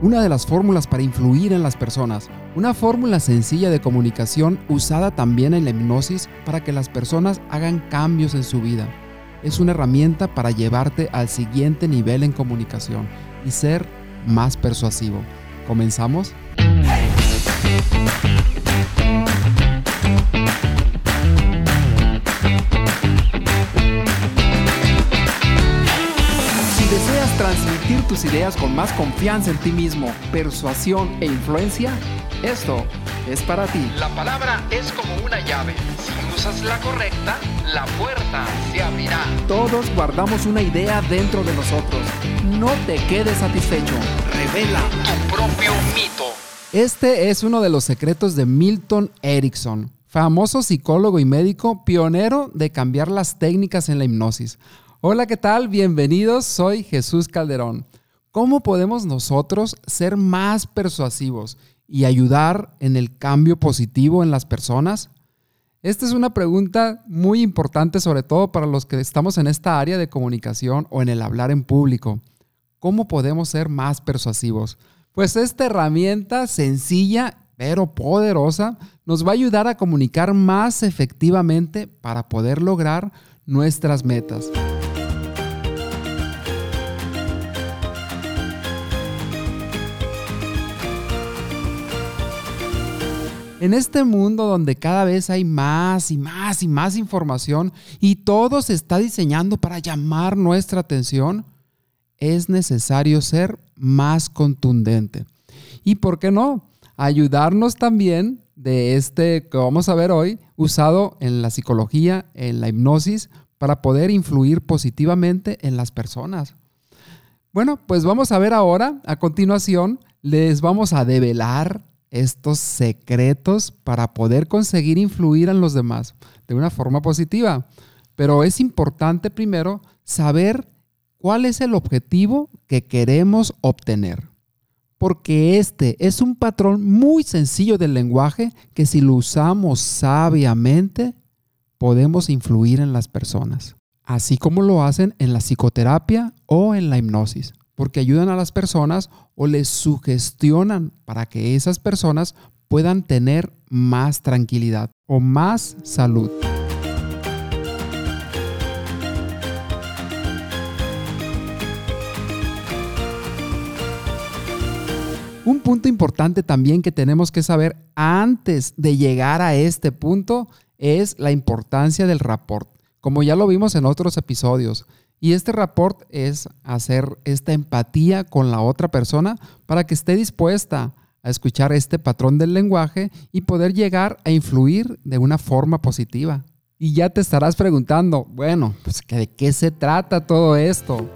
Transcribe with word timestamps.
una 0.00 0.22
de 0.22 0.28
las 0.28 0.46
fórmulas 0.46 0.86
para 0.86 1.02
influir 1.02 1.52
en 1.52 1.62
las 1.62 1.76
personas, 1.76 2.28
una 2.54 2.74
fórmula 2.74 3.20
sencilla 3.20 3.70
de 3.70 3.80
comunicación 3.80 4.58
usada 4.68 5.10
también 5.10 5.54
en 5.54 5.64
la 5.64 5.70
hipnosis 5.70 6.28
para 6.44 6.62
que 6.62 6.72
las 6.72 6.88
personas 6.88 7.40
hagan 7.50 7.82
cambios 7.90 8.34
en 8.34 8.44
su 8.44 8.60
vida. 8.60 8.88
Es 9.42 9.60
una 9.60 9.72
herramienta 9.72 10.32
para 10.34 10.50
llevarte 10.50 11.08
al 11.12 11.28
siguiente 11.28 11.88
nivel 11.88 12.22
en 12.22 12.32
comunicación 12.32 13.08
y 13.44 13.50
ser 13.50 13.86
más 14.26 14.56
persuasivo. 14.56 15.20
¿Comenzamos? 15.66 16.32
Transmitir 27.88 28.02
tus 28.08 28.24
ideas 28.24 28.56
con 28.56 28.74
más 28.74 28.92
confianza 28.92 29.50
en 29.50 29.58
ti 29.58 29.72
mismo, 29.72 30.12
persuasión 30.30 31.08
e 31.20 31.26
influencia, 31.26 31.92
esto 32.42 32.84
es 33.28 33.42
para 33.42 33.66
ti. 33.66 33.90
La 33.98 34.08
palabra 34.10 34.62
es 34.70 34.92
como 34.92 35.14
una 35.24 35.40
llave. 35.44 35.74
Si 35.98 36.36
usas 36.36 36.62
la 36.62 36.78
correcta, 36.80 37.38
la 37.72 37.86
puerta 37.98 38.46
se 38.72 38.82
abrirá. 38.82 39.24
Todos 39.46 39.86
guardamos 39.94 40.46
una 40.46 40.60
idea 40.60 41.00
dentro 41.02 41.42
de 41.44 41.54
nosotros. 41.54 42.02
No 42.58 42.68
te 42.86 42.96
quedes 43.06 43.38
satisfecho. 43.38 43.94
Revela 44.32 44.80
tu 45.04 45.34
propio 45.34 45.72
mito. 45.94 46.24
Este 46.72 47.30
es 47.30 47.42
uno 47.42 47.62
de 47.62 47.70
los 47.70 47.84
secretos 47.84 48.36
de 48.36 48.44
Milton 48.44 49.10
Erickson, 49.22 49.90
famoso 50.06 50.62
psicólogo 50.62 51.18
y 51.18 51.24
médico 51.24 51.84
pionero 51.84 52.50
de 52.52 52.70
cambiar 52.70 53.08
las 53.08 53.38
técnicas 53.38 53.88
en 53.88 53.98
la 53.98 54.04
hipnosis. 54.04 54.58
Hola, 55.00 55.26
¿qué 55.26 55.36
tal? 55.36 55.68
Bienvenidos, 55.68 56.44
soy 56.44 56.82
Jesús 56.82 57.28
Calderón. 57.28 57.86
¿Cómo 58.32 58.64
podemos 58.64 59.06
nosotros 59.06 59.76
ser 59.86 60.16
más 60.16 60.66
persuasivos 60.66 61.56
y 61.86 62.04
ayudar 62.04 62.74
en 62.80 62.96
el 62.96 63.16
cambio 63.16 63.60
positivo 63.60 64.24
en 64.24 64.32
las 64.32 64.44
personas? 64.44 65.10
Esta 65.82 66.04
es 66.04 66.10
una 66.10 66.34
pregunta 66.34 67.04
muy 67.06 67.42
importante, 67.42 68.00
sobre 68.00 68.24
todo 68.24 68.50
para 68.50 68.66
los 68.66 68.86
que 68.86 68.98
estamos 68.98 69.38
en 69.38 69.46
esta 69.46 69.78
área 69.78 69.98
de 69.98 70.08
comunicación 70.08 70.88
o 70.90 71.00
en 71.00 71.10
el 71.10 71.22
hablar 71.22 71.52
en 71.52 71.62
público. 71.62 72.18
¿Cómo 72.80 73.06
podemos 73.06 73.50
ser 73.50 73.68
más 73.68 74.00
persuasivos? 74.00 74.78
Pues 75.12 75.36
esta 75.36 75.66
herramienta 75.66 76.48
sencilla 76.48 77.44
pero 77.56 77.94
poderosa 77.94 78.78
nos 79.06 79.24
va 79.24 79.30
a 79.30 79.34
ayudar 79.34 79.68
a 79.68 79.76
comunicar 79.76 80.34
más 80.34 80.82
efectivamente 80.82 81.86
para 81.86 82.28
poder 82.28 82.62
lograr 82.62 83.12
nuestras 83.46 84.04
metas. 84.04 84.50
En 93.60 93.74
este 93.74 94.04
mundo 94.04 94.46
donde 94.46 94.76
cada 94.76 95.04
vez 95.04 95.30
hay 95.30 95.44
más 95.44 96.12
y 96.12 96.16
más 96.16 96.62
y 96.62 96.68
más 96.68 96.96
información 96.96 97.72
y 97.98 98.16
todo 98.16 98.62
se 98.62 98.72
está 98.72 98.98
diseñando 98.98 99.56
para 99.56 99.80
llamar 99.80 100.36
nuestra 100.36 100.80
atención, 100.80 101.44
es 102.18 102.48
necesario 102.48 103.20
ser 103.20 103.58
más 103.74 104.30
contundente. 104.30 105.26
¿Y 105.82 105.96
por 105.96 106.20
qué 106.20 106.30
no? 106.30 106.62
Ayudarnos 106.96 107.74
también 107.74 108.44
de 108.54 108.94
este 108.94 109.48
que 109.48 109.58
vamos 109.58 109.88
a 109.88 109.94
ver 109.96 110.12
hoy, 110.12 110.38
usado 110.56 111.16
en 111.18 111.42
la 111.42 111.50
psicología, 111.50 112.26
en 112.34 112.60
la 112.60 112.68
hipnosis, 112.68 113.28
para 113.58 113.82
poder 113.82 114.12
influir 114.12 114.60
positivamente 114.60 115.58
en 115.66 115.76
las 115.76 115.90
personas. 115.90 116.54
Bueno, 117.52 117.80
pues 117.86 118.04
vamos 118.04 118.30
a 118.30 118.38
ver 118.38 118.54
ahora, 118.54 119.00
a 119.04 119.18
continuación, 119.18 119.98
les 120.22 120.60
vamos 120.60 120.92
a 120.92 121.04
develar 121.04 121.87
estos 122.10 122.58
secretos 122.58 123.70
para 123.70 124.14
poder 124.14 124.48
conseguir 124.48 124.98
influir 124.98 125.48
en 125.48 125.60
los 125.60 125.74
demás 125.74 126.14
de 126.46 126.54
una 126.54 126.70
forma 126.70 127.02
positiva. 127.02 127.66
Pero 128.14 128.44
es 128.44 128.60
importante 128.60 129.30
primero 129.30 129.80
saber 130.04 130.66
cuál 131.18 131.44
es 131.44 131.60
el 131.60 131.74
objetivo 131.74 132.50
que 132.66 132.84
queremos 132.84 133.54
obtener. 133.60 134.28
Porque 134.96 135.58
este 135.58 135.96
es 136.04 136.20
un 136.20 136.34
patrón 136.34 136.84
muy 136.84 137.22
sencillo 137.22 137.78
del 137.78 137.94
lenguaje 137.94 138.52
que 138.74 138.86
si 138.86 139.00
lo 139.00 139.14
usamos 139.14 139.80
sabiamente 139.80 141.14
podemos 141.78 142.28
influir 142.28 142.80
en 142.80 142.92
las 142.92 143.06
personas, 143.06 143.76
así 144.02 144.38
como 144.38 144.62
lo 144.62 144.82
hacen 144.82 145.14
en 145.18 145.32
la 145.32 145.38
psicoterapia 145.38 146.34
o 146.46 146.74
en 146.74 146.90
la 146.90 146.98
hipnosis 146.98 147.52
porque 147.78 148.00
ayudan 148.00 148.28
a 148.28 148.34
las 148.34 148.50
personas 148.50 149.08
o 149.36 149.46
les 149.46 149.68
sugestionan 149.68 150.90
para 151.04 151.26
que 151.26 151.54
esas 151.54 151.78
personas 151.78 152.34
puedan 152.66 153.04
tener 153.04 153.52
más 153.70 154.20
tranquilidad 154.20 154.90
o 155.06 155.20
más 155.20 155.76
salud. 155.84 156.28
Un 165.44 165.60
punto 165.60 165.88
importante 165.88 166.42
también 166.42 166.82
que 166.82 166.90
tenemos 166.90 167.30
que 167.30 167.44
saber 167.44 167.76
antes 167.94 168.74
de 168.76 168.96
llegar 168.96 169.40
a 169.40 169.54
este 169.54 169.92
punto 169.92 170.48
es 170.78 171.14
la 171.20 171.30
importancia 171.30 172.08
del 172.08 172.18
rapport, 172.18 172.68
como 173.00 173.22
ya 173.22 173.36
lo 173.36 173.46
vimos 173.46 173.76
en 173.76 173.86
otros 173.86 174.16
episodios. 174.16 174.84
Y 175.20 175.32
este 175.32 175.52
rapport 175.52 176.02
es 176.10 176.48
hacer 176.62 177.18
esta 177.24 177.52
empatía 177.52 178.24
con 178.24 178.50
la 178.50 178.60
otra 178.60 178.88
persona 178.88 179.36
para 179.66 179.84
que 179.84 179.94
esté 179.94 180.14
dispuesta 180.14 180.94
a 181.22 181.30
escuchar 181.30 181.72
este 181.72 181.98
patrón 181.98 182.38
del 182.38 182.54
lenguaje 182.54 183.10
y 183.32 183.40
poder 183.42 183.74
llegar 183.74 184.18
a 184.24 184.30
influir 184.30 184.98
de 185.04 185.18
una 185.18 185.38
forma 185.38 185.82
positiva. 185.82 186.44
Y 186.78 186.94
ya 186.94 187.10
te 187.10 187.20
estarás 187.20 187.56
preguntando, 187.56 188.24
bueno, 188.30 188.74
pues 188.84 189.02
¿de 189.08 189.26
qué 189.26 189.52
se 189.52 189.72
trata 189.72 190.24
todo 190.24 190.56
esto? 190.56 191.08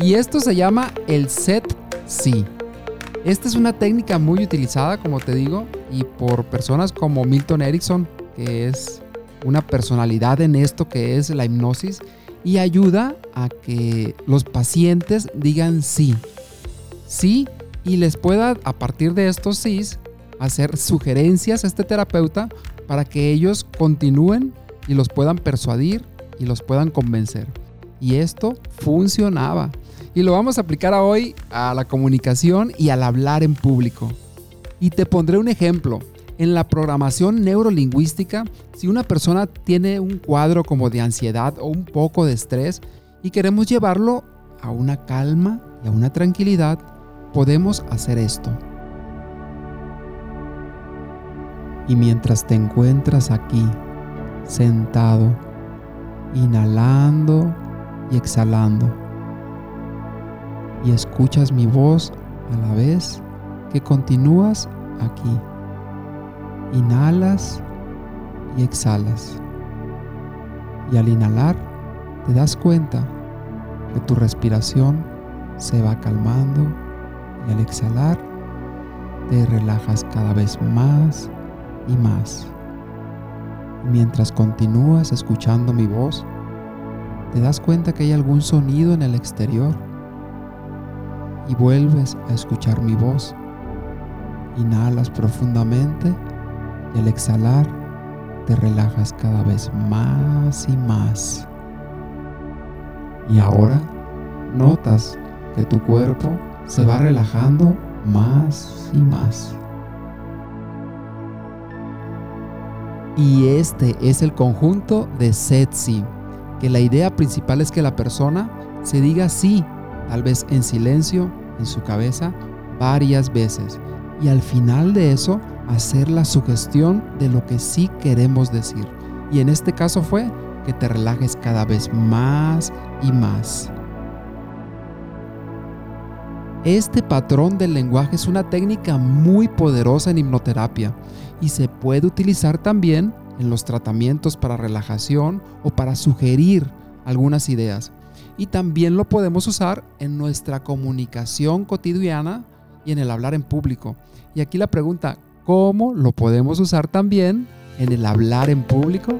Y 0.00 0.14
esto 0.14 0.40
se 0.40 0.56
llama 0.56 0.92
el 1.06 1.28
set 1.28 1.64
sí. 2.06 2.44
Esta 3.24 3.46
es 3.46 3.54
una 3.54 3.72
técnica 3.72 4.18
muy 4.18 4.42
utilizada, 4.42 4.98
como 4.98 5.20
te 5.20 5.34
digo, 5.34 5.66
y 5.92 6.02
por 6.02 6.44
personas 6.46 6.92
como 6.92 7.24
Milton 7.24 7.62
Erickson, 7.62 8.08
que 8.34 8.66
es 8.66 9.02
una 9.44 9.64
personalidad 9.64 10.40
en 10.40 10.56
esto 10.56 10.88
que 10.88 11.16
es 11.16 11.30
la 11.30 11.44
hipnosis 11.44 12.00
y 12.44 12.58
ayuda 12.58 13.16
a 13.34 13.48
que 13.48 14.14
los 14.26 14.44
pacientes 14.44 15.28
digan 15.34 15.82
sí. 15.82 16.14
Sí 17.06 17.48
y 17.84 17.96
les 17.96 18.16
pueda 18.16 18.56
a 18.64 18.72
partir 18.72 19.14
de 19.14 19.28
estos 19.28 19.58
sí 19.58 19.80
hacer 20.38 20.76
sugerencias 20.76 21.64
a 21.64 21.66
este 21.66 21.84
terapeuta 21.84 22.48
para 22.86 23.04
que 23.04 23.32
ellos 23.32 23.66
continúen 23.78 24.52
y 24.86 24.94
los 24.94 25.08
puedan 25.08 25.36
persuadir 25.36 26.04
y 26.38 26.46
los 26.46 26.62
puedan 26.62 26.90
convencer. 26.90 27.46
Y 28.00 28.16
esto 28.16 28.54
funcionaba. 28.78 29.70
Y 30.14 30.22
lo 30.22 30.32
vamos 30.32 30.58
a 30.58 30.62
aplicar 30.62 30.94
hoy 30.94 31.34
a 31.50 31.74
la 31.74 31.84
comunicación 31.86 32.72
y 32.78 32.88
al 32.88 33.02
hablar 33.02 33.42
en 33.42 33.54
público. 33.54 34.12
Y 34.80 34.90
te 34.90 35.06
pondré 35.06 35.38
un 35.38 35.48
ejemplo. 35.48 36.00
En 36.38 36.54
la 36.54 36.68
programación 36.68 37.42
neurolingüística, 37.42 38.44
si 38.76 38.86
una 38.86 39.02
persona 39.02 39.48
tiene 39.48 39.98
un 39.98 40.18
cuadro 40.18 40.62
como 40.62 40.88
de 40.88 41.00
ansiedad 41.00 41.54
o 41.58 41.66
un 41.66 41.84
poco 41.84 42.24
de 42.24 42.32
estrés 42.32 42.80
y 43.24 43.30
queremos 43.30 43.66
llevarlo 43.66 44.22
a 44.62 44.70
una 44.70 45.04
calma 45.04 45.60
y 45.84 45.88
a 45.88 45.90
una 45.90 46.12
tranquilidad, 46.12 46.78
podemos 47.32 47.84
hacer 47.90 48.18
esto. 48.18 48.56
Y 51.88 51.96
mientras 51.96 52.46
te 52.46 52.54
encuentras 52.54 53.32
aquí, 53.32 53.66
sentado, 54.44 55.36
inhalando 56.34 57.52
y 58.12 58.16
exhalando, 58.16 58.94
y 60.84 60.92
escuchas 60.92 61.50
mi 61.50 61.66
voz 61.66 62.12
a 62.52 62.68
la 62.68 62.74
vez 62.74 63.20
que 63.72 63.80
continúas 63.80 64.68
aquí 65.00 65.36
Inhalas 66.72 67.62
y 68.56 68.62
exhalas. 68.62 69.40
Y 70.92 70.96
al 70.96 71.08
inhalar 71.08 71.56
te 72.26 72.34
das 72.34 72.56
cuenta 72.56 73.02
que 73.92 74.00
tu 74.00 74.14
respiración 74.14 75.04
se 75.56 75.82
va 75.82 75.98
calmando 76.00 76.62
y 77.48 77.52
al 77.52 77.60
exhalar 77.60 78.18
te 79.30 79.46
relajas 79.46 80.04
cada 80.12 80.32
vez 80.32 80.58
más 80.62 81.30
y 81.86 81.96
más. 81.96 82.46
mientras 83.90 84.32
continúas 84.32 85.12
escuchando 85.12 85.72
mi 85.72 85.86
voz, 85.86 86.24
te 87.32 87.40
das 87.40 87.60
cuenta 87.60 87.92
que 87.92 88.02
hay 88.04 88.12
algún 88.12 88.42
sonido 88.42 88.92
en 88.92 89.02
el 89.02 89.14
exterior 89.14 89.74
y 91.48 91.54
vuelves 91.54 92.16
a 92.28 92.34
escuchar 92.34 92.80
mi 92.82 92.94
voz. 92.94 93.34
Inhalas 94.56 95.10
profundamente 95.10 96.14
al 96.96 97.08
exhalar 97.08 97.66
te 98.46 98.56
relajas 98.56 99.12
cada 99.20 99.42
vez 99.42 99.70
más 99.88 100.66
y 100.68 100.76
más. 100.76 101.46
Y 103.28 103.38
ahora 103.38 103.80
notas 104.56 105.18
que 105.54 105.64
tu 105.64 105.82
cuerpo 105.82 106.30
se 106.66 106.84
va 106.84 106.98
relajando 106.98 107.76
más 108.06 108.90
y 108.92 108.98
más. 108.98 109.54
Y 113.16 113.48
este 113.48 113.96
es 114.00 114.22
el 114.22 114.32
conjunto 114.32 115.08
de 115.18 115.32
Setsi, 115.32 116.04
que 116.60 116.70
la 116.70 116.78
idea 116.78 117.14
principal 117.14 117.60
es 117.60 117.70
que 117.70 117.82
la 117.82 117.96
persona 117.96 118.48
se 118.82 119.00
diga 119.00 119.28
sí, 119.28 119.64
tal 120.08 120.22
vez 120.22 120.46
en 120.50 120.62
silencio, 120.62 121.30
en 121.58 121.66
su 121.66 121.82
cabeza, 121.82 122.32
varias 122.78 123.32
veces. 123.32 123.80
Y 124.22 124.28
al 124.28 124.40
final 124.40 124.94
de 124.94 125.12
eso, 125.12 125.40
hacer 125.68 126.08
la 126.08 126.24
sugestión 126.24 127.02
de 127.18 127.28
lo 127.28 127.44
que 127.46 127.58
sí 127.58 127.90
queremos 128.00 128.50
decir. 128.52 128.86
Y 129.30 129.40
en 129.40 129.48
este 129.48 129.72
caso 129.72 130.02
fue 130.02 130.30
que 130.64 130.72
te 130.72 130.88
relajes 130.88 131.36
cada 131.36 131.64
vez 131.64 131.92
más 131.92 132.72
y 133.02 133.12
más. 133.12 133.70
Este 136.64 137.02
patrón 137.02 137.56
del 137.56 137.72
lenguaje 137.72 138.16
es 138.16 138.26
una 138.26 138.50
técnica 138.50 138.98
muy 138.98 139.48
poderosa 139.48 140.10
en 140.10 140.18
hipnoterapia 140.18 140.94
y 141.40 141.50
se 141.50 141.68
puede 141.68 142.06
utilizar 142.06 142.58
también 142.58 143.14
en 143.38 143.48
los 143.48 143.64
tratamientos 143.64 144.36
para 144.36 144.56
relajación 144.56 145.40
o 145.62 145.70
para 145.70 145.94
sugerir 145.94 146.66
algunas 147.04 147.48
ideas. 147.48 147.92
Y 148.36 148.46
también 148.46 148.96
lo 148.96 149.08
podemos 149.08 149.46
usar 149.46 149.84
en 149.98 150.18
nuestra 150.18 150.62
comunicación 150.62 151.64
cotidiana 151.64 152.44
y 152.84 152.92
en 152.92 152.98
el 152.98 153.10
hablar 153.10 153.34
en 153.34 153.42
público. 153.42 153.96
Y 154.34 154.40
aquí 154.40 154.58
la 154.58 154.66
pregunta, 154.66 155.18
¿cómo 155.48 155.94
lo 155.94 156.12
podemos 156.12 156.60
usar 156.60 156.88
también 156.88 157.48
en 157.78 157.90
el 157.90 158.04
hablar 158.04 158.50
en 158.50 158.64
público? 158.64 159.18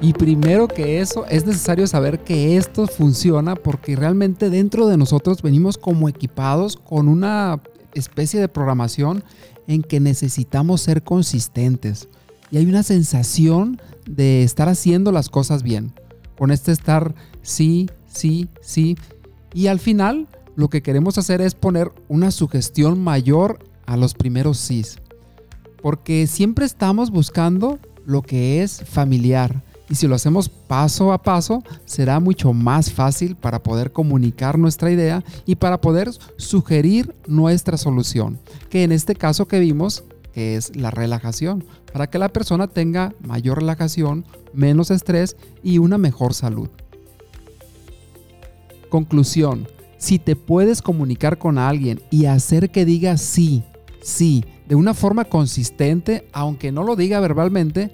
Y 0.00 0.14
primero 0.14 0.66
que 0.66 0.98
eso, 1.02 1.26
es 1.26 1.44
necesario 1.44 1.86
saber 1.86 2.20
que 2.20 2.56
esto 2.56 2.86
funciona 2.86 3.54
porque 3.54 3.96
realmente 3.96 4.48
dentro 4.48 4.86
de 4.86 4.96
nosotros 4.96 5.42
venimos 5.42 5.76
como 5.76 6.08
equipados 6.08 6.78
con 6.78 7.06
una 7.06 7.60
especie 7.92 8.40
de 8.40 8.48
programación 8.48 9.22
en 9.66 9.82
que 9.82 10.00
necesitamos 10.00 10.80
ser 10.80 11.02
consistentes. 11.02 12.08
Y 12.50 12.56
hay 12.56 12.64
una 12.64 12.82
sensación 12.82 13.78
de 14.06 14.42
estar 14.42 14.70
haciendo 14.70 15.12
las 15.12 15.28
cosas 15.28 15.62
bien. 15.62 15.92
Con 16.38 16.50
este 16.50 16.72
estar 16.72 17.14
sí, 17.42 17.90
sí, 18.06 18.48
sí. 18.62 18.96
Y 19.52 19.66
al 19.66 19.80
final 19.80 20.28
lo 20.56 20.68
que 20.68 20.82
queremos 20.82 21.18
hacer 21.18 21.40
es 21.40 21.54
poner 21.54 21.92
una 22.08 22.30
sugestión 22.30 23.02
mayor 23.02 23.58
a 23.86 23.96
los 23.96 24.14
primeros 24.14 24.58
sís. 24.58 24.98
Porque 25.80 26.26
siempre 26.26 26.64
estamos 26.64 27.10
buscando 27.10 27.78
lo 28.04 28.22
que 28.22 28.62
es 28.62 28.84
familiar 28.84 29.62
y 29.92 29.94
si 29.94 30.06
lo 30.06 30.14
hacemos 30.14 30.48
paso 30.48 31.12
a 31.12 31.22
paso, 31.22 31.62
será 31.84 32.18
mucho 32.18 32.54
más 32.54 32.90
fácil 32.90 33.36
para 33.36 33.62
poder 33.62 33.92
comunicar 33.92 34.58
nuestra 34.58 34.90
idea 34.90 35.22
y 35.44 35.56
para 35.56 35.82
poder 35.82 36.10
sugerir 36.38 37.14
nuestra 37.26 37.76
solución, 37.76 38.38
que 38.70 38.84
en 38.84 38.92
este 38.92 39.14
caso 39.14 39.46
que 39.46 39.60
vimos, 39.60 40.04
que 40.32 40.56
es 40.56 40.74
la 40.76 40.90
relajación, 40.90 41.66
para 41.92 42.08
que 42.08 42.18
la 42.18 42.30
persona 42.30 42.68
tenga 42.68 43.12
mayor 43.20 43.58
relajación, 43.58 44.24
menos 44.54 44.90
estrés 44.90 45.36
y 45.62 45.76
una 45.76 45.98
mejor 45.98 46.32
salud. 46.32 46.70
Conclusión, 48.88 49.68
si 50.02 50.18
te 50.18 50.34
puedes 50.34 50.82
comunicar 50.82 51.38
con 51.38 51.58
alguien 51.58 52.02
y 52.10 52.24
hacer 52.26 52.70
que 52.70 52.84
diga 52.84 53.16
sí, 53.16 53.62
sí, 54.02 54.44
de 54.66 54.74
una 54.74 54.94
forma 54.94 55.26
consistente, 55.26 56.26
aunque 56.32 56.72
no 56.72 56.82
lo 56.82 56.96
diga 56.96 57.20
verbalmente, 57.20 57.92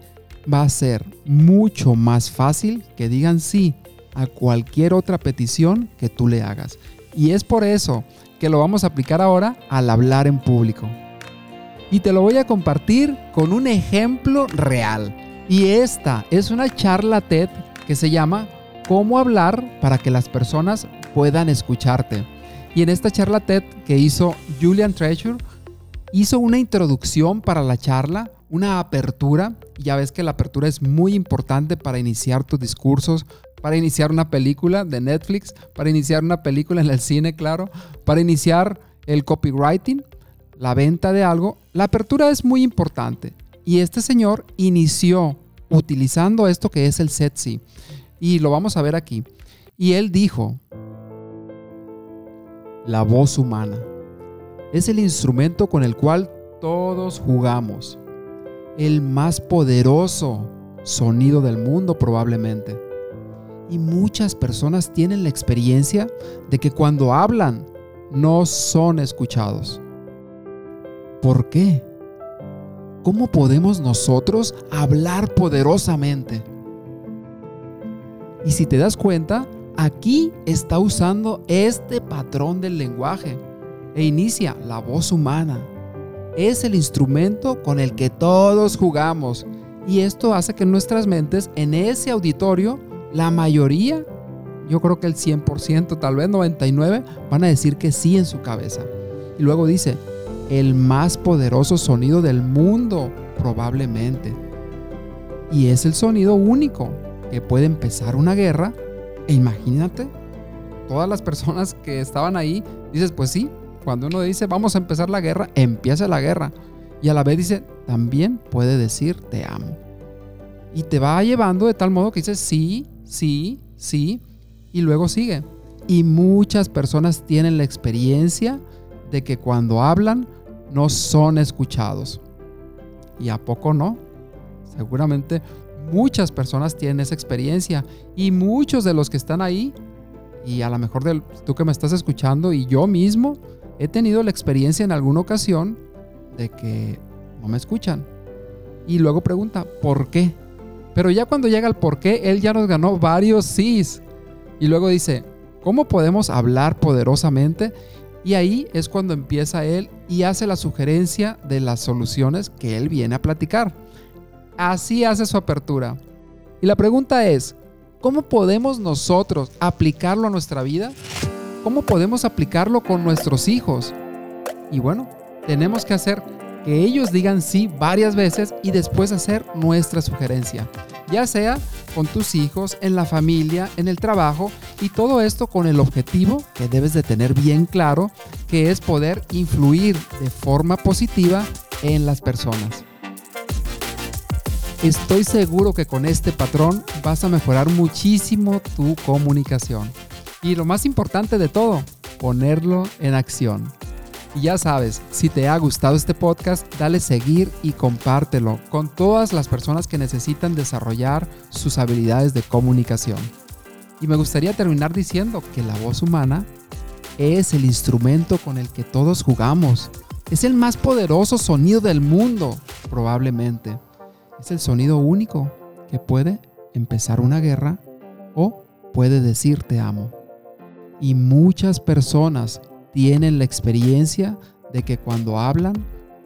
va 0.51 0.63
a 0.63 0.71
ser 0.71 1.05
mucho 1.27 1.97
más 1.97 2.31
fácil 2.31 2.83
que 2.97 3.11
digan 3.11 3.41
sí 3.41 3.75
a 4.15 4.27
cualquier 4.27 4.95
otra 4.95 5.19
petición 5.19 5.91
que 5.99 6.09
tú 6.09 6.29
le 6.29 6.41
hagas. 6.41 6.79
Y 7.15 7.33
es 7.33 7.45
por 7.45 7.63
eso 7.63 8.05
que 8.41 8.49
lo 8.49 8.59
vamos 8.59 8.85
a 8.85 8.87
aplicar 8.87 9.21
ahora 9.21 9.59
al 9.69 9.91
hablar 9.91 10.27
en 10.27 10.39
público. 10.39 10.89
Y 11.91 12.01
te 12.01 12.15
lo 12.15 12.23
voy 12.23 12.39
a 12.39 12.47
compartir 12.47 13.19
con 13.35 13.53
un 13.53 13.67
ejemplo 13.67 14.47
real. 14.47 15.15
Y 15.47 15.67
esta 15.67 16.25
es 16.31 16.51
una 16.51 16.75
charla 16.75 17.21
TED 17.21 17.51
que 17.87 17.95
se 17.95 18.09
llama 18.09 18.49
Cómo 18.89 19.19
hablar 19.19 19.79
para 19.83 19.99
que 19.99 20.11
las 20.11 20.31
personas 20.31 20.89
puedan 21.15 21.49
escucharte. 21.49 22.25
Y 22.75 22.83
en 22.83 22.89
esta 22.89 23.11
charla 23.11 23.41
TED 23.41 23.63
que 23.87 23.99
hizo 23.99 24.35
Julian 24.61 24.93
Treasure, 24.93 25.39
hizo 26.13 26.39
una 26.39 26.59
introducción 26.59 27.41
para 27.41 27.63
la 27.63 27.77
charla 27.77 28.31
una 28.51 28.81
apertura. 28.81 29.57
Ya 29.79 29.97
ves 29.97 30.13
que 30.13 30.23
la 30.23 30.33
apertura 30.33 30.69
es 30.69 30.83
muy 30.83 31.15
importante 31.15 31.77
para 31.77 31.99
iniciar 31.99 32.45
tus 32.45 32.59
discursos, 32.59 33.27
para 33.61 33.77
iniciar 33.77 34.11
una 34.11 34.31
película 34.31 34.85
de 34.85 35.01
Netflix, 35.01 35.55
para 35.75 35.91
iniciar 35.91 36.23
una 36.23 36.43
película 36.43 36.81
en 36.81 36.91
el 36.91 37.01
cine, 37.01 37.35
claro, 37.35 37.71
para 38.05 38.21
iniciar 38.21 38.81
el 39.07 39.25
copywriting, 39.25 40.03
la 40.57 40.75
venta 40.75 41.13
de 41.13 41.25
algo. 41.25 41.59
La 41.73 41.85
apertura 41.85 42.31
es 42.31 42.45
muy 42.45 42.63
importante. 42.63 43.35
Y 43.65 43.81
este 43.81 44.01
señor 44.01 44.47
inició 44.57 45.39
utilizando 45.69 46.49
esto 46.49 46.71
que 46.71 46.87
es 46.87 47.01
el 47.01 47.11
SETSI. 47.11 47.61
Y 48.21 48.39
lo 48.39 48.51
vamos 48.51 48.77
a 48.77 48.83
ver 48.83 48.97
aquí. 48.97 49.25
Y 49.77 49.93
él 49.93 50.11
dijo, 50.11 50.59
la 52.89 53.03
voz 53.03 53.37
humana 53.37 53.79
es 54.73 54.89
el 54.89 54.99
instrumento 54.99 55.69
con 55.69 55.85
el 55.85 55.95
cual 55.95 56.31
todos 56.59 57.21
jugamos 57.21 57.99
el 58.79 59.03
más 59.03 59.43
poderoso 59.43 60.49
sonido 60.85 61.43
del 61.43 61.59
mundo 61.59 61.99
probablemente. 61.99 62.81
Y 63.69 63.79
muchas 63.79 64.35
personas 64.35 64.91
tienen 64.91 65.23
la 65.23 65.29
experiencia 65.29 66.07
de 66.49 66.59
que 66.59 66.71
cuando 66.71 67.13
hablan 67.13 67.67
no 68.11 68.47
son 68.47 68.99
escuchados. 69.01 69.83
¿Por 71.21 71.51
qué? 71.51 71.85
¿Cómo 73.03 73.27
podemos 73.27 73.81
nosotros 73.81 74.55
hablar 74.71 75.35
poderosamente? 75.35 76.43
Y 78.47 78.53
si 78.53 78.65
te 78.65 78.79
das 78.79 78.97
cuenta, 78.97 79.47
aquí 79.79 80.33
está 80.45 80.81
usando 80.81 81.41
este 81.47 82.01
patrón 82.01 82.61
del 82.61 82.79
lenguaje 82.79 83.39
e 83.95 84.03
inicia 84.03 84.57
la 84.67 84.79
voz 84.81 85.13
humana, 85.13 85.65
es 86.37 86.65
el 86.65 86.75
instrumento 86.75 87.63
con 87.63 87.79
el 87.79 87.95
que 87.95 88.11
todos 88.11 88.77
jugamos. 88.77 89.47
Y 89.87 90.01
esto 90.01 90.35
hace 90.35 90.53
que 90.53 90.67
nuestras 90.67 91.07
mentes 91.07 91.49
en 91.55 91.75
ese 91.75 92.11
auditorio, 92.11 92.79
la 93.13 93.31
mayoría, 93.31 94.05
yo 94.69 94.81
creo 94.81 94.99
que 94.99 95.07
el 95.07 95.15
100%, 95.15 95.99
tal 95.99 96.17
vez 96.17 96.29
99%, 96.29 97.05
van 97.31 97.45
a 97.45 97.47
decir 97.47 97.77
que 97.77 97.93
sí 97.93 98.19
en 98.19 98.27
su 98.27 98.43
cabeza. 98.43 98.83
Y 99.39 99.43
luego 99.43 99.67
dice, 99.67 99.97
el 100.51 100.75
más 100.75 101.17
poderoso 101.17 101.79
sonido 101.79 102.21
del 102.21 102.43
mundo, 102.43 103.13
probablemente. 103.39 104.35
Y 105.53 105.69
es 105.69 105.87
el 105.87 105.95
sonido 105.95 106.35
único 106.35 106.91
que 107.31 107.41
puede 107.41 107.67
empezar 107.67 108.17
una 108.17 108.35
guerra. 108.35 108.75
E 109.29 109.35
imagínate, 109.35 110.09
todas 110.89 111.09
las 111.09 111.23
personas 111.23 111.75
que 111.85 112.01
estaban 112.01 112.37
ahí, 112.37 112.65
dices, 112.93 113.13
pues 113.13 113.31
sí, 113.31 113.49
cuando 113.85 114.09
uno 114.09 114.21
dice 114.23 114.47
vamos 114.47 114.75
a 114.75 114.79
empezar 114.79 115.09
la 115.09 115.21
guerra, 115.21 115.49
empieza 115.55 116.09
la 116.09 116.21
guerra. 116.21 116.53
Y 117.01 117.11
a 117.11 117.15
la 117.15 117.23
vez 117.23 117.37
dice, 117.37 117.63
también 117.87 118.39
puede 118.51 118.77
decir 118.77 119.21
te 119.21 119.45
amo. 119.45 119.77
Y 120.75 120.83
te 120.83 120.99
va 120.99 121.23
llevando 121.23 121.67
de 121.67 121.75
tal 121.75 121.91
modo 121.91 122.11
que 122.11 122.21
dices 122.21 122.41
sí, 122.41 122.87
sí, 123.05 123.61
sí, 123.77 124.21
y 124.73 124.81
luego 124.81 125.09
sigue. 125.09 125.43
Y 125.87 126.05
muchas 126.05 126.69
personas 126.69 127.23
tienen 127.25 127.57
la 127.57 127.65
experiencia 127.65 128.61
de 129.11 129.25
que 129.25 129.39
cuando 129.39 129.83
hablan 129.83 130.27
no 130.73 130.89
son 130.89 131.39
escuchados. 131.39 132.21
¿Y 133.19 133.31
a 133.31 133.39
poco 133.39 133.73
no? 133.73 133.97
Seguramente 134.77 135.41
muchas 135.93 136.33
personas 136.33 136.77
tienen 136.77 137.01
esa 137.01 137.15
experiencia 137.15 137.85
y 138.17 138.31
muchos 138.31 138.85
de 138.85 138.95
los 138.95 139.11
que 139.11 139.17
están 139.17 139.41
ahí, 139.41 139.73
y 140.45 140.63
a 140.63 140.71
lo 140.71 140.79
mejor 140.79 141.03
tú 141.45 141.55
que 141.55 141.65
me 141.65 141.73
estás 141.73 141.93
escuchando 141.93 142.53
y 142.53 142.67
yo 142.67 142.87
mismo, 142.87 143.39
he 143.79 143.89
tenido 143.89 144.23
la 144.23 144.31
experiencia 144.31 144.85
en 144.85 144.93
alguna 144.93 145.21
ocasión 145.21 145.79
de 146.37 146.49
que 146.49 146.99
no 147.41 147.49
me 147.49 147.57
escuchan. 147.57 148.07
Y 148.87 148.99
luego 148.99 149.21
pregunta, 149.21 149.67
¿por 149.83 150.09
qué? 150.11 150.35
Pero 150.95 151.11
ya 151.11 151.27
cuando 151.27 151.49
llega 151.49 151.69
el 151.69 151.75
por 151.75 152.01
qué, 152.01 152.31
él 152.31 152.41
ya 152.41 152.53
nos 152.53 152.67
ganó 152.67 152.99
varios 152.99 153.45
sís. 153.45 154.03
Y 154.59 154.67
luego 154.67 154.89
dice, 154.89 155.25
¿cómo 155.63 155.87
podemos 155.87 156.31
hablar 156.31 156.81
poderosamente? 156.81 157.73
Y 158.25 158.35
ahí 158.35 158.67
es 158.73 158.89
cuando 158.89 159.15
empieza 159.15 159.65
él 159.65 159.91
y 160.09 160.23
hace 160.23 160.47
la 160.47 160.57
sugerencia 160.57 161.39
de 161.49 161.61
las 161.61 161.81
soluciones 161.81 162.51
que 162.51 162.77
él 162.77 162.89
viene 162.89 163.15
a 163.15 163.23
platicar. 163.23 163.75
Así 164.59 165.05
hace 165.05 165.25
su 165.25 165.37
apertura. 165.37 165.97
Y 166.61 166.67
la 166.67 166.75
pregunta 166.75 167.29
es, 167.29 167.55
¿cómo 168.01 168.23
podemos 168.23 168.81
nosotros 168.81 169.53
aplicarlo 169.61 170.27
a 170.27 170.31
nuestra 170.31 170.65
vida? 170.65 170.91
¿Cómo 171.63 171.83
podemos 171.83 172.25
aplicarlo 172.25 172.81
con 172.81 173.05
nuestros 173.05 173.47
hijos? 173.47 173.95
Y 174.73 174.81
bueno, 174.81 175.09
tenemos 175.47 175.85
que 175.85 175.95
hacer 175.95 176.25
que 176.65 176.81
ellos 176.81 177.13
digan 177.13 177.41
sí 177.41 177.71
varias 177.79 178.17
veces 178.17 178.53
y 178.65 178.73
después 178.73 179.13
hacer 179.13 179.47
nuestra 179.55 180.03
sugerencia. 180.03 180.69
ya 181.11 181.27
sea 181.27 181.57
con 181.95 182.07
tus 182.07 182.35
hijos, 182.35 182.77
en 182.81 182.97
la 182.97 183.07
familia, 183.07 183.71
en 183.77 183.89
el 183.89 183.97
trabajo 183.97 184.51
y 184.81 184.89
todo 184.91 185.23
esto 185.23 185.47
con 185.47 185.67
el 185.67 185.81
objetivo 185.81 186.43
que 186.53 186.69
debes 186.69 186.93
de 186.93 187.03
tener 187.03 187.33
bien 187.33 187.65
claro, 187.65 188.11
que 188.49 188.71
es 188.71 188.81
poder 188.81 189.23
influir 189.31 189.97
de 190.21 190.31
forma 190.31 190.77
positiva 190.77 191.45
en 191.83 192.05
las 192.05 192.21
personas. 192.21 192.85
Estoy 194.83 195.25
seguro 195.25 195.73
que 195.73 195.87
con 195.87 196.07
este 196.07 196.31
patrón 196.31 196.85
vas 197.03 197.25
a 197.25 197.29
mejorar 197.29 197.69
muchísimo 197.69 198.63
tu 198.77 198.95
comunicación. 199.05 199.91
Y 200.41 200.55
lo 200.55 200.65
más 200.65 200.87
importante 200.87 201.37
de 201.37 201.49
todo, 201.49 201.83
ponerlo 202.21 202.85
en 203.01 203.15
acción. 203.15 203.73
Y 204.37 204.43
ya 204.43 204.57
sabes, 204.57 205.03
si 205.11 205.31
te 205.31 205.49
ha 205.49 205.59
gustado 205.59 205.97
este 205.97 206.15
podcast, 206.15 206.65
dale 206.79 207.01
seguir 207.01 207.51
y 207.65 207.73
compártelo 207.73 208.61
con 208.71 208.89
todas 208.89 209.33
las 209.33 209.49
personas 209.49 209.89
que 209.89 209.99
necesitan 209.99 210.55
desarrollar 210.55 211.29
sus 211.49 211.77
habilidades 211.79 212.33
de 212.33 212.43
comunicación. 212.43 213.19
Y 214.01 214.07
me 214.07 214.15
gustaría 214.15 214.53
terminar 214.53 214.93
diciendo 214.93 215.43
que 215.57 215.63
la 215.65 215.75
voz 215.79 216.03
humana 216.03 216.45
es 217.19 217.53
el 217.53 217.65
instrumento 217.65 218.39
con 218.39 218.59
el 218.59 218.69
que 218.69 218.85
todos 218.85 219.25
jugamos. 219.25 219.91
Es 220.31 220.45
el 220.45 220.55
más 220.55 220.77
poderoso 220.77 221.37
sonido 221.37 221.81
del 221.81 222.01
mundo, 222.01 222.57
probablemente. 222.89 223.77
Es 224.41 224.51
el 224.53 224.61
sonido 224.61 224.99
único 224.99 225.51
que 225.91 225.99
puede 225.99 226.41
empezar 226.73 227.21
una 227.21 227.41
guerra 227.41 227.79
o 228.35 228.63
puede 228.93 229.21
decir 229.21 229.65
te 229.65 229.81
amo. 229.81 230.13
Y 231.01 231.15
muchas 231.15 231.81
personas 231.81 232.61
tienen 232.93 233.39
la 233.39 233.45
experiencia 233.45 234.39
de 234.73 234.83
que 234.83 234.99
cuando 234.99 235.39
hablan 235.39 235.75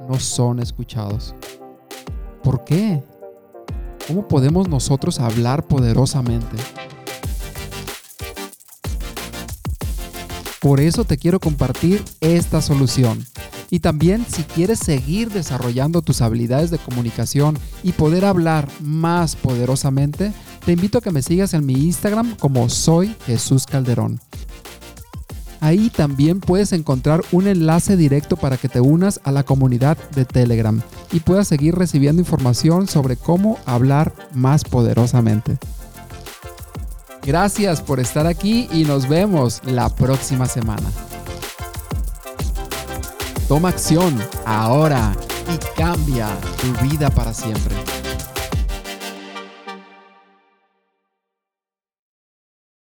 no 0.09 0.19
son 0.19 0.61
escuchados. 0.61 1.35
¿Por 2.42 2.64
qué? 2.64 3.02
¿Cómo 4.07 4.28
podemos 4.28 4.69
nosotros 4.69 5.21
hablar 5.21 5.66
poderosamente? 5.66 6.57
Por 10.61 10.81
eso 10.81 11.04
te 11.04 11.16
quiero 11.16 11.40
compartir 11.40 12.04
esta 12.21 12.61
solución. 12.61 13.25
Y 13.72 13.80
también 13.80 14.26
si 14.28 14.42
quieres 14.42 14.80
seguir 14.80 15.30
desarrollando 15.30 16.02
tus 16.02 16.20
habilidades 16.20 16.70
de 16.70 16.76
comunicación 16.76 17.58
y 17.82 17.92
poder 17.92 18.26
hablar 18.26 18.68
más 18.82 19.34
poderosamente, 19.34 20.34
te 20.66 20.72
invito 20.72 20.98
a 20.98 21.00
que 21.00 21.10
me 21.10 21.22
sigas 21.22 21.54
en 21.54 21.64
mi 21.64 21.72
Instagram 21.72 22.36
como 22.36 22.68
soy 22.68 23.16
Jesús 23.24 23.64
Calderón. 23.64 24.20
Ahí 25.60 25.88
también 25.88 26.40
puedes 26.40 26.74
encontrar 26.74 27.22
un 27.32 27.46
enlace 27.46 27.96
directo 27.96 28.36
para 28.36 28.58
que 28.58 28.68
te 28.68 28.82
unas 28.82 29.20
a 29.24 29.32
la 29.32 29.42
comunidad 29.42 29.96
de 30.14 30.26
Telegram 30.26 30.82
y 31.10 31.20
puedas 31.20 31.48
seguir 31.48 31.74
recibiendo 31.74 32.20
información 32.20 32.88
sobre 32.88 33.16
cómo 33.16 33.58
hablar 33.64 34.12
más 34.34 34.64
poderosamente. 34.64 35.56
Gracias 37.22 37.80
por 37.80 38.00
estar 38.00 38.26
aquí 38.26 38.68
y 38.70 38.84
nos 38.84 39.08
vemos 39.08 39.62
la 39.64 39.88
próxima 39.88 40.44
semana. 40.44 40.90
Toma 43.52 43.68
acción 43.68 44.18
ahora 44.47 45.14
y 45.52 45.59
cambia 45.78 46.26
tu 46.59 46.87
vida 46.87 47.11
para 47.11 47.35
siempre. 47.35 48.01